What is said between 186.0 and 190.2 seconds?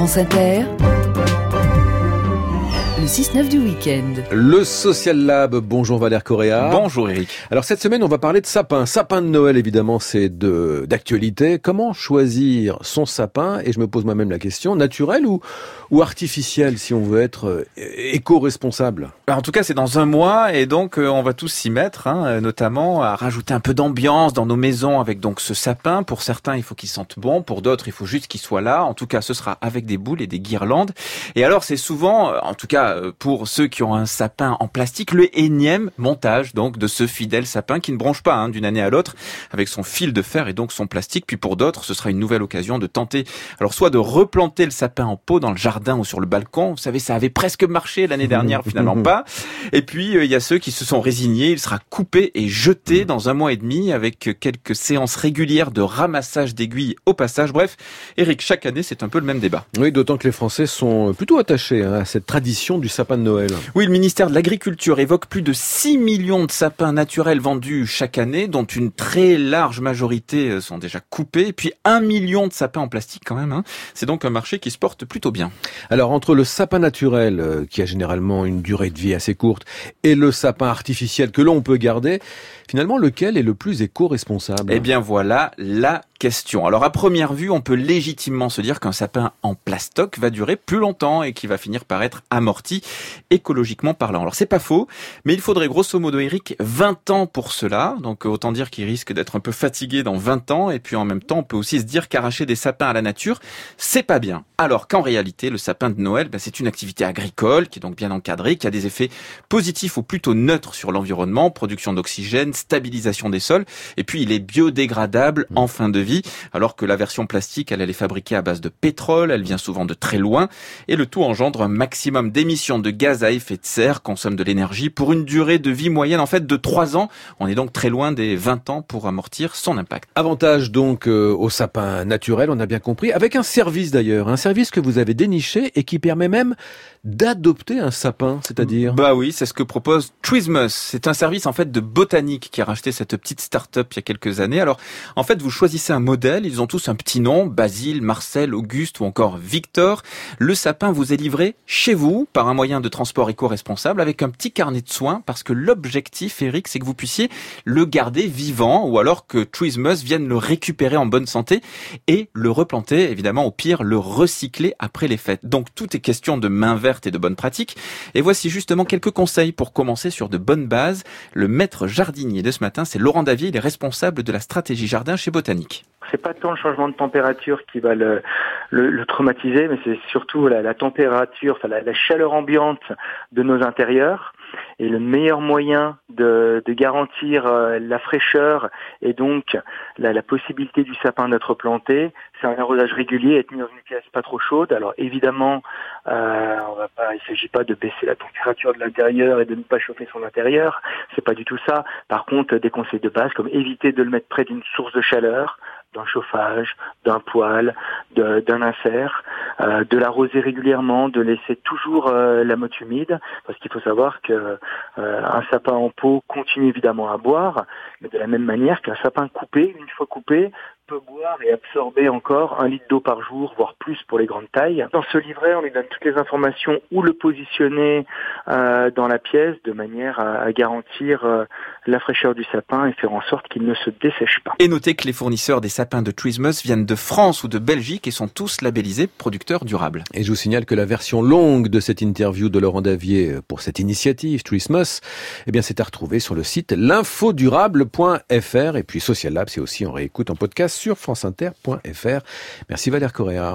de, de garantir euh, la fraîcheur et donc la,